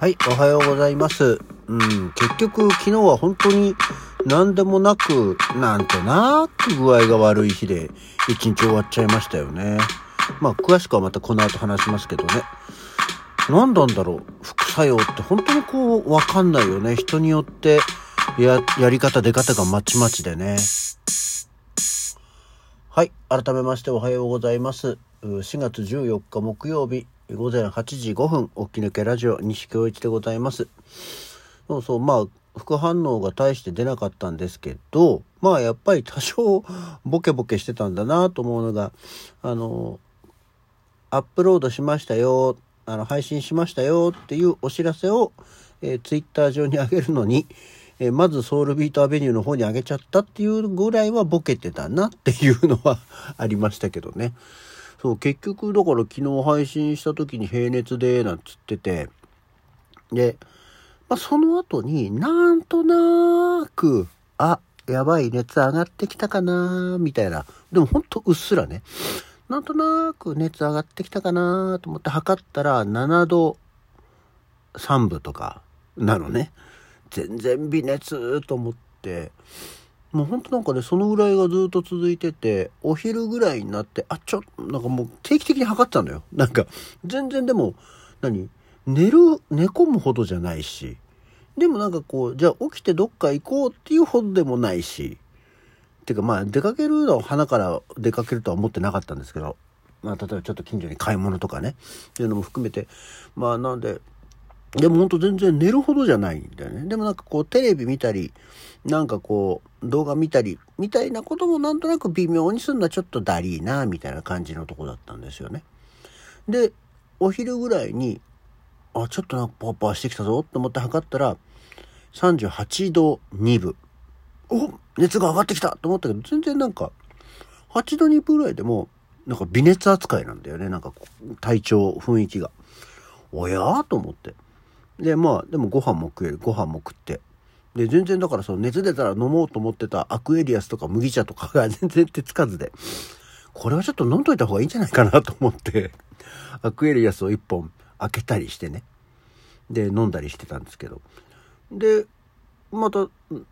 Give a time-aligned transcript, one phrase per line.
[0.00, 1.42] はい、おはようございます。
[1.66, 3.74] うん、結局昨日は本当に
[4.24, 7.90] 何でもなく、なんとなく具合が悪い日で
[8.26, 9.76] 一日終わっちゃいましたよね。
[10.40, 12.30] まあ詳しくはまたこの後話しますけどね。
[13.50, 16.96] 何なんだろう副作用って本当にこうわかんないよね。
[16.96, 17.80] 人によって
[18.38, 20.56] や、やり方出方がまちまちでね。
[22.88, 23.12] はい。
[23.28, 24.96] 改めましておはようございます。
[25.22, 30.66] 4月14日木曜日、午前8時5分、おき抜けラジオ、西京一でございます。
[31.68, 32.26] そうそう、まあ、
[32.58, 36.64] 副反応が大して出なかったんですけど、まあ、やっぱり多少
[37.04, 38.90] ボケボケしてたんだなと思うのが、
[39.42, 40.00] あの、
[41.10, 45.30] アップロードしましたよ、あの、配信しましたよっていうお知らせを、
[45.82, 47.46] えー、ツイッター上に上げるのに、
[48.00, 52.98] えーまずソウルビートアベニューの方に上げちゃったっていうぐらいはボケてたなっていうのは
[53.36, 54.32] ありましたけどね。
[55.00, 59.08] そう、結局だから昨日配信した時に平熱でなんつってて、
[60.12, 60.36] で、
[61.08, 67.46] まあ、その後になんとなく、あ、やばい熱上がってきたかなみたいな。
[67.72, 68.82] でもほんとうっすらね。
[69.48, 73.56] なんとなく熱上がってきたかなと思って測ったら7度
[74.74, 75.62] 3分とか
[75.96, 76.52] なのね。
[77.10, 79.32] 全然微熱と思って、
[80.12, 86.22] もうほんとなんかね、そのぐらいがずっと続いてて、お昼ぐらいになって、あ、ちょ、なんかもう定期的に測ってたのよ。
[86.32, 86.66] なんか、
[87.04, 87.74] 全然でも、
[88.20, 88.48] 何？
[88.86, 89.18] 寝る、
[89.50, 90.96] 寝込むほどじゃないし、
[91.56, 95.18] でもなんかこう、じゃあ起きてどっか行こうっていうほどでもないし、
[96.06, 99.56] てかまあ出かけるのは花から出かけるとは思ってなかったんですけど、
[100.02, 101.76] まあ例えばちょっと近所に買い物とかね、
[102.08, 102.88] っていうのも含めて、
[103.36, 104.00] まあなんで、
[104.72, 106.88] でもほんと全然寝るほどじゃないんだよね。
[106.88, 108.32] でもなんかこうテレビ見たり、
[108.84, 115.64] なんかこう動画見たり、みたいなこともなんとなく微妙にするのはちょっとだりーな、みたいな感じのとこだったんですよね。
[116.48, 116.72] で、
[117.18, 118.20] お昼ぐらいに、
[118.94, 121.36] あ、ちょっとなんかパワパワしてきたぞと思って測ったら、
[122.14, 123.76] 38度2分。
[124.50, 126.92] お熱が上がってきたと思ったけど、全然なんか、
[127.70, 128.88] 8度2分ぐらいでも、
[129.26, 130.68] なんか微熱扱いなんだよね。
[130.68, 130.92] なんか
[131.40, 132.50] 体調、雰囲気が。
[133.32, 134.34] おやーと思って。
[135.00, 136.38] で、まあ、でもご飯も食える。
[136.38, 137.20] ご飯も食って。
[137.74, 142.72] で、全然だからその熱出たら飲もうと思ってたアクエリアスとか麦茶とかが 全然手つかずで、
[143.52, 145.92] これはちょっと飲んどいた方がいいんじゃないかなと思って、
[146.62, 148.82] アクエリアスを一本開けたりしてね。
[149.70, 151.00] で、飲んだりしてたんですけど。
[151.70, 152.06] で、
[152.72, 153.08] また、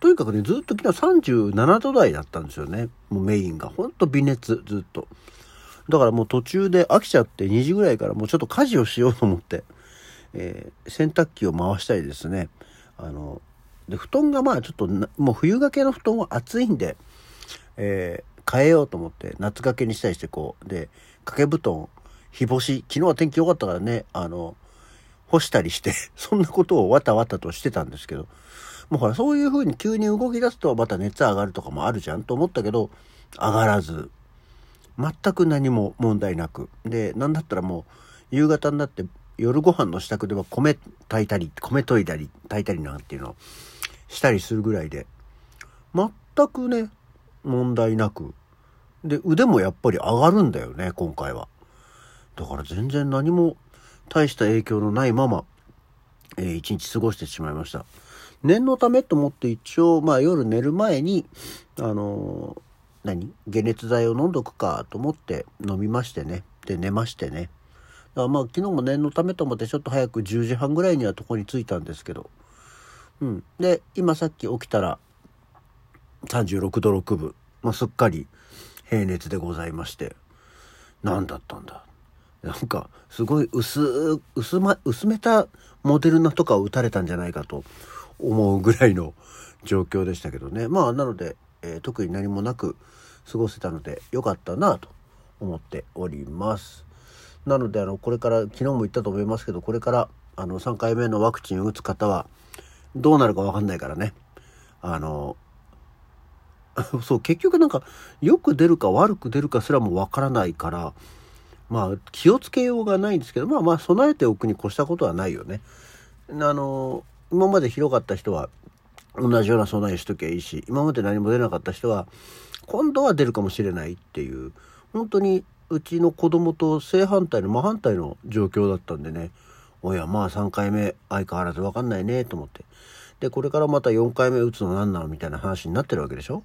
[0.00, 2.88] とにかくね、ずっと昨日37度台だったんですよね。
[3.10, 3.68] もうメインが。
[3.68, 5.08] ほんと微熱、ずっと。
[5.88, 9.64] だからもう途中で飽きちゃって2時ぐらいからもうちょっと家事をしようと思って、
[10.34, 12.48] えー洗濯機を回したりですね。
[12.98, 13.40] あの、
[13.88, 16.96] で、布団がまあちょっと、もう冬掛けの布団は暑いんで、
[17.76, 20.88] えー変えようと思って夏掛けにしたりしてこう、で、
[21.24, 21.88] 掛け布団、
[22.32, 24.56] 日干し、昨日は天気良かったからね、あの、
[25.28, 28.26] 干したりして、 そんなことをわたわたとしてたんですけど、
[28.90, 32.90] もうほら、そういう風に急に動き出すとまた熱上がるとかもあるじゃんと思ったけど、
[33.38, 34.10] 上がらず、
[34.98, 36.68] 全く何も問題なく。
[36.84, 37.86] で、なんだったらも
[38.32, 39.04] う、夕方になって
[39.38, 40.74] 夜ご飯の支度では米
[41.08, 43.36] 炊いたり、米研いだり、炊いたりなんていうのを
[44.08, 45.06] したりするぐらいで、
[45.94, 46.10] 全
[46.48, 46.90] くね、
[47.44, 48.34] 問題なく。
[49.04, 51.48] で、腕もやっぱり上がるんだよね、今回は。
[52.36, 53.56] だから全然何も
[54.08, 55.44] 大した影響のないまま、
[56.36, 57.84] えー一日過ごしてしまいました。
[58.42, 61.26] 念のためと思って一応、まあ夜寝る前に、
[61.78, 62.62] あのー
[63.04, 63.32] 何？
[63.50, 66.44] 解熱剤を飲んどくかと思って飲みましてね。
[66.66, 67.50] で、寝ましてね。
[68.14, 72.30] まあ昨日も念のためと思ってちょっと早く10時半ぐらいにはとこに着いたんですけど。
[73.20, 73.44] うん。
[73.58, 74.98] で、今さっき起きたら
[76.26, 77.34] 36度6分。
[77.62, 78.26] まあすっかり
[78.88, 80.16] 平熱でございまして。
[81.02, 81.84] 何だったんだ？
[82.42, 85.46] なんかすごい薄薄,、ま、薄めた
[85.82, 87.64] モデルナとかを打たれたんじゃないかと
[88.18, 89.14] 思うぐらいの
[89.64, 92.76] 状況でしたけどねまあなので、えー特に何もなく
[93.30, 94.88] 過ごせたのでよかったなと
[95.40, 96.84] 思っております
[97.46, 102.26] なのであのこれから昨日も言ったと思いますけどこれからあの3回目のワクチンを打つ方は
[102.94, 104.12] どうなるか分かんないからね
[104.80, 105.36] あの
[107.02, 107.82] そう結局なんか
[108.20, 110.92] よく出るか悪く出るかすらもわからないから
[111.68, 115.60] まあ気をつけようがないんですけどまあまあ備えておくに越したことはないよね。
[116.30, 118.48] あの今までひどかった人は
[119.16, 122.06] 同じような備えしときゃいいし今まで何も出なかった人は
[122.66, 124.52] 今度は出るかもしれないっていう
[124.92, 129.30] 本当にうちの子供と正反対の真反対の状況だったんでね。
[129.80, 132.66] おやまあ3回目相変わらず分かんないねと思って。
[133.20, 136.44] でこれからまた4回目打つの何なのみたいな話になってるわけでしょ？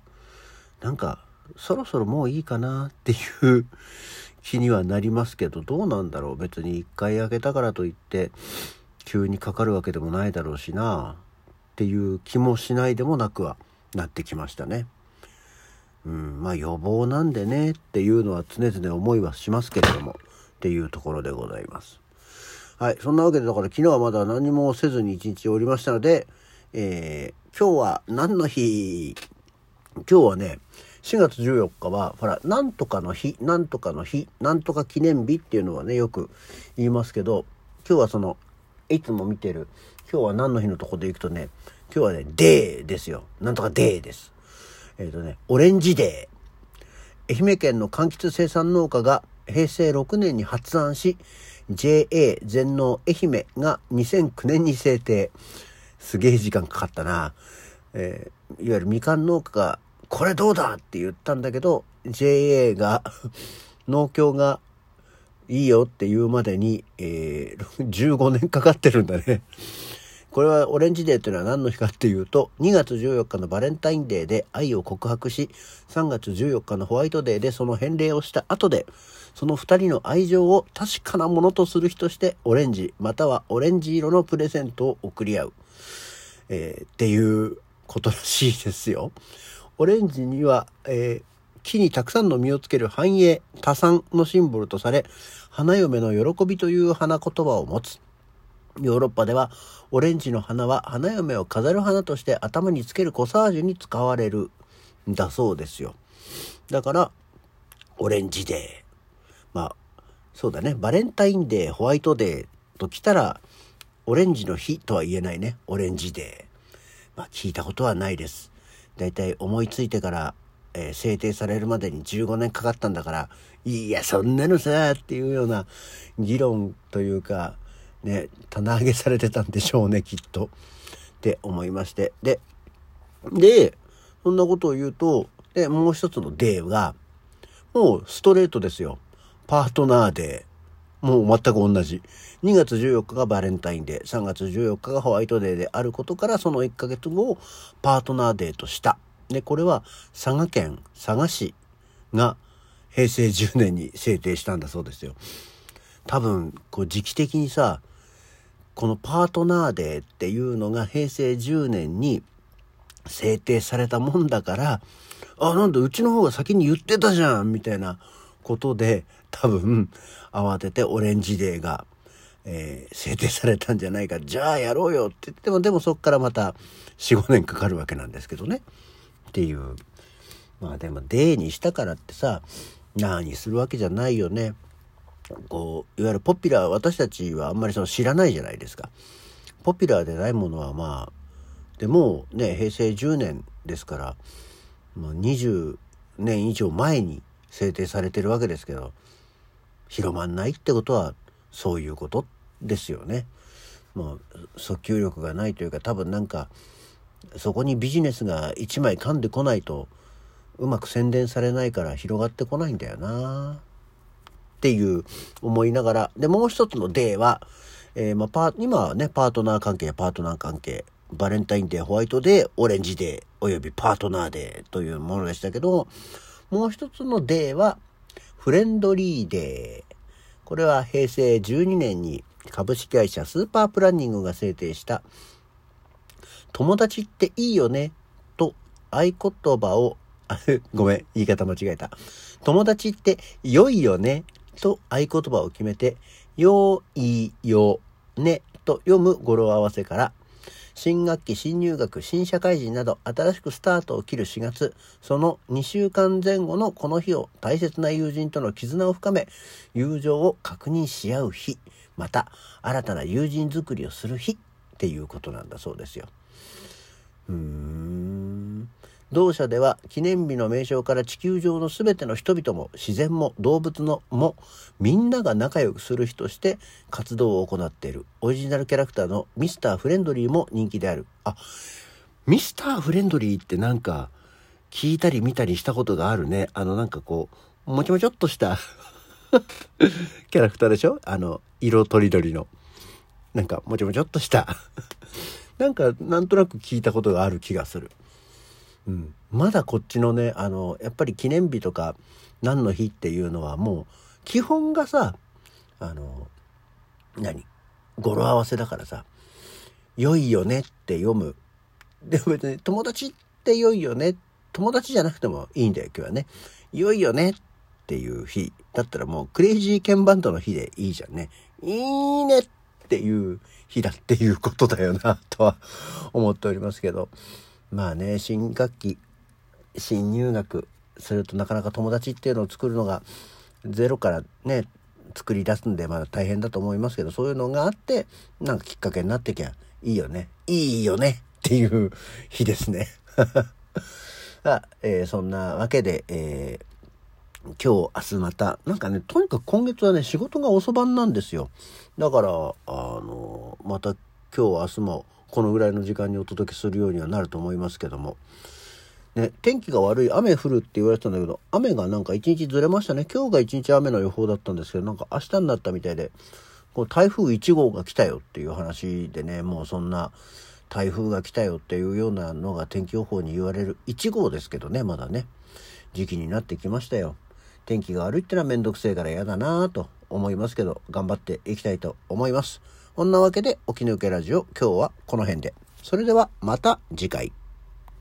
[0.82, 1.20] なんか
[1.58, 3.16] そろそろもういいかなってい
[3.52, 3.66] う
[4.44, 6.36] 気にはなりますけどどうなんだろう？
[6.38, 8.32] 別に1回開けたからといって
[9.04, 13.58] 球にかかるわけでもないだろうしなっていう気もしないでもなくは
[13.94, 14.86] なってきましたね。
[16.08, 22.00] うん、まあ予防なんでねっていうのは常々思いはしますけれどもっていうところでございます。
[22.78, 26.28] はい、そんなわけでだから昨日はまだ何もせずに一日おりましたので、
[26.72, 29.16] えー、今日は何の日？
[29.96, 30.60] 今日はね
[31.02, 36.30] 4月14日はほらなんとかの日なんとかの日なんとか記念日っていうのはねよく
[36.78, 37.46] 言いますけど
[37.88, 38.38] 今日はその
[38.90, 39.68] いつも見てる
[40.12, 41.50] 今日は何の日のとこで行くとね
[41.94, 43.24] 今日はねデーですよ。
[43.42, 44.37] なんとかデーです。
[44.98, 46.38] えっ、ー、とねオレンジデー。
[47.30, 51.18] 愛媛県の柑橘生産農家が平成6年に発案し
[51.70, 55.32] JA 全農愛媛が2009年に制定。
[56.00, 57.34] すげえ時間かかったな、
[57.94, 59.80] えー、いわゆるみかん農家が
[60.10, 63.04] これどうだって言ったんだけど JA が
[63.88, 64.60] 農協が
[65.50, 69.42] いいよって言うまでに、えー、 15年かかってるんだね。
[70.38, 75.50] これはオレンジデーというのは何の日かっていうと、2月14日のバレンタインデーで愛を告白し、
[75.90, 78.86] 3月14日のホワイトデーでその返礼をした後で、
[79.34, 85.54] その2人の愛情を確かなものとする日として、オレンジ、またはオレンジ色のプレゼントを贈り合う。
[86.50, 87.58] えー、っていう
[87.88, 89.12] ことらしいですよ。
[89.80, 95.04] オレンジには、えー、木にたくさんの実をつける繁栄、多産のシンボルとされ、
[95.50, 98.00] 花嫁の喜びという花言葉を持つ。
[98.82, 99.52] ヨーロッパでは
[99.92, 104.52] オレンジの花は花嫁を飾る花として頭につけるコサージュに使われる
[105.10, 105.96] んだそうですよ。
[106.70, 107.12] だから、
[107.98, 108.86] オレンジデー。
[109.54, 110.04] まあ、
[110.34, 110.76] そうだね。
[110.76, 112.48] バレンタインデー、ホワイトデー
[112.78, 113.40] と来たら、
[114.06, 115.58] オレンジの日とは言えないね。
[115.68, 116.78] オレンジデー。
[117.18, 118.52] まあ、聞いたことはないです。
[118.98, 120.34] だいたい思いついてから、
[120.74, 123.30] えー、制定されるまでに15年かかったんだから、
[123.66, 125.66] いや、そんなのさ、っていうような
[126.20, 127.56] 議論というか、
[128.08, 130.46] ね、棚上げされてたんでしょうね、きっと。
[130.46, 130.50] っ
[131.20, 132.14] て思いまして。
[132.24, 132.40] で、
[133.32, 133.78] で、
[134.24, 136.96] そんなことを言うと、で、もう一つのデーが、
[137.74, 138.98] もうストレートですよ。
[139.46, 141.06] パートナーデー。
[141.06, 142.02] もう全く同じ。
[142.44, 147.38] 2月14日がバレンタインデー、3月14日がホワイトデーであることから、その1ヶ月後を
[147.82, 148.98] パートナーデーとした。
[149.30, 149.84] で、これは
[150.14, 151.54] 佐賀県佐賀市
[152.14, 152.38] が
[152.90, 155.14] 平成10年に制定したんだそうですよ。
[156.06, 157.82] 多分、こう時期的にさ、
[158.78, 162.22] このパートナーデーっていうのが平成10年に
[163.08, 164.82] 制定されたもんだから、
[165.40, 168.00] あ、なんだ、うちの方が先に言ってたじゃんみたいな
[168.44, 169.90] ことで、多分、
[170.32, 171.86] 慌ててオレンジデーが
[172.50, 174.22] えー、制定されたんじゃないか。
[174.22, 176.56] じゃあやろうよって言ってもでもそっからまた
[176.98, 178.62] 45年かかるわけなんですけどね。
[179.30, 179.76] っていう。
[180.62, 182.42] まあでもデーにしたからってさ
[182.96, 184.54] 何するわけじゃないよね。
[185.50, 188.90] こういわゆるポピュラー私たちはあんまりその知らないじゃないですか
[189.64, 191.14] ポピュラーでないものはまあ
[191.80, 194.16] でもね平成10年ですから、
[194.96, 195.78] まあ、20
[196.18, 197.22] 年以上前に
[197.52, 198.94] 制定されてるわけですけど
[199.88, 201.14] 広まんないってことは
[201.52, 202.26] そういうこと
[202.62, 203.26] ですよね。
[203.96, 204.22] もう
[204.58, 206.50] 訴求力がないというか多分なんか
[207.36, 209.88] そこにビジネスが一枚噛んでこないと
[210.60, 213.60] うまく宣伝されないから広がってこないんだよな
[214.58, 215.04] っていう
[215.42, 217.42] 思いながらでもう一つのデーは、
[217.96, 220.84] えー、まあ、パ今はねパートナー関係パートナー関係
[221.14, 225.88] バレンタインデーホワイトデーオレンジデーおよびパートナーデーというものでしたけど
[226.50, 227.78] もう一つのデーは
[228.38, 229.96] フレンドリーデー
[230.44, 235.04] これは平成12年に株式会社スーパープランニングが制定した
[236.52, 237.92] 友達っていいよね
[238.38, 238.56] と
[238.90, 239.14] 合言
[239.60, 239.98] 葉を
[240.74, 241.90] ごめん、言い方間違えた。
[242.44, 244.24] 友達って良いよね
[244.62, 245.98] と合言葉を決めて、
[246.36, 247.80] 良いよ
[248.18, 250.14] ねと読む語呂合わせから、
[250.76, 259.28] 新学期、新入学、新社会人など新しくスタートを切る4月、その2週間前後のこの日を大切な友人との絆を深め、
[259.74, 261.58] 友情を確認し合う日、
[261.96, 264.38] また新たな友人作りをする日っ
[264.78, 266.06] ていうことなんだそうですよ。
[267.28, 267.87] うーん。
[269.12, 274.36] 同社では記念日の名称から地球上の全ての人々も自然も動物のも
[274.82, 276.58] みんなが仲良くする日として
[276.90, 278.06] 活動を行っている。
[278.20, 281.06] オリジナルキャラクターのミスターフレンドリーも人気である。
[281.24, 281.36] あ
[282.26, 284.10] ミスターフレンドリーってなんか
[284.72, 286.50] 聞いたり見たりしたことがあるね。
[286.54, 287.30] あのなんかこ
[287.66, 288.58] うもちもちょっとした
[290.32, 291.00] キャラクターでしょ？
[291.06, 292.48] あの色とりどりの。
[293.34, 294.48] なんかもちもちょっとした。
[295.58, 297.90] なんかなんとなく聞いたことがある気がする。
[298.88, 301.96] うん、まだこっちのねあのやっぱり記念日とか
[302.42, 303.86] 何の日っていうのはもう
[304.24, 305.16] 基本がさ
[305.80, 306.28] あの
[307.18, 307.46] 何
[308.00, 309.06] 語呂合わせだからさ、
[309.98, 311.36] 良いよねって読む。
[312.04, 313.12] でも別に友達っ
[313.44, 314.16] て良いよね。
[314.54, 316.28] 友達じゃなくてもいいんだよ、今日はね。
[316.72, 317.34] 良いよねっ
[317.88, 318.54] ていう日。
[318.74, 321.30] だったらもうクレイジーケンバンドの日でいいじゃんね。
[321.64, 322.48] いいねっ
[322.88, 325.58] ていう日だっていうことだよな、とは
[326.14, 327.10] 思っておりますけど。
[327.72, 328.98] まあね、新学期、
[329.78, 333.02] 新入学するとなかなか友達っていうのを作るのが
[333.66, 334.66] ゼロからね、
[335.16, 338.06] 作り出すんでまだ大変だと思いますけど、そういうのがあって、
[338.40, 339.52] なんかきっかけになってきゃ
[339.84, 340.30] いいよね。
[340.48, 341.92] いいよねっていう
[342.30, 342.88] 日ですね。
[344.44, 346.68] あ、えー、そんなわけで、えー、
[347.62, 351.50] 今日、明日また、なんかね、とにかく今月はね、仕事が遅番なんですよ。
[351.98, 353.96] だから、あの、また
[354.36, 355.06] 今日、明日も
[355.38, 358.18] このぐらいの時間にお届けするようにはなると思いますけども、
[359.14, 363.06] ね、天気が悪い、雨降るって言われてたんだけど、雨がなんか一日ずれましたね。
[363.06, 366.10] 今日が一日雨の予報だったんですけど、なんか明日になったみたいで、
[366.74, 370.12] こう台風1号が来たよっていう話でね、もうそんな
[370.70, 375.28] 台風が来たよっていうようなのが天気予報に言われる1号ですけどね、まだね、
[375.94, 377.16] 時期になってきましたよ。
[377.68, 382.60] 天気が悪いってのはめんどくせえから嫌だなぁと思いますけど、頑張っていきたいと思います。
[382.98, 385.54] こんなわけで、沖抜けラジオ、今日はこの辺で。
[385.84, 387.32] それではまた次回。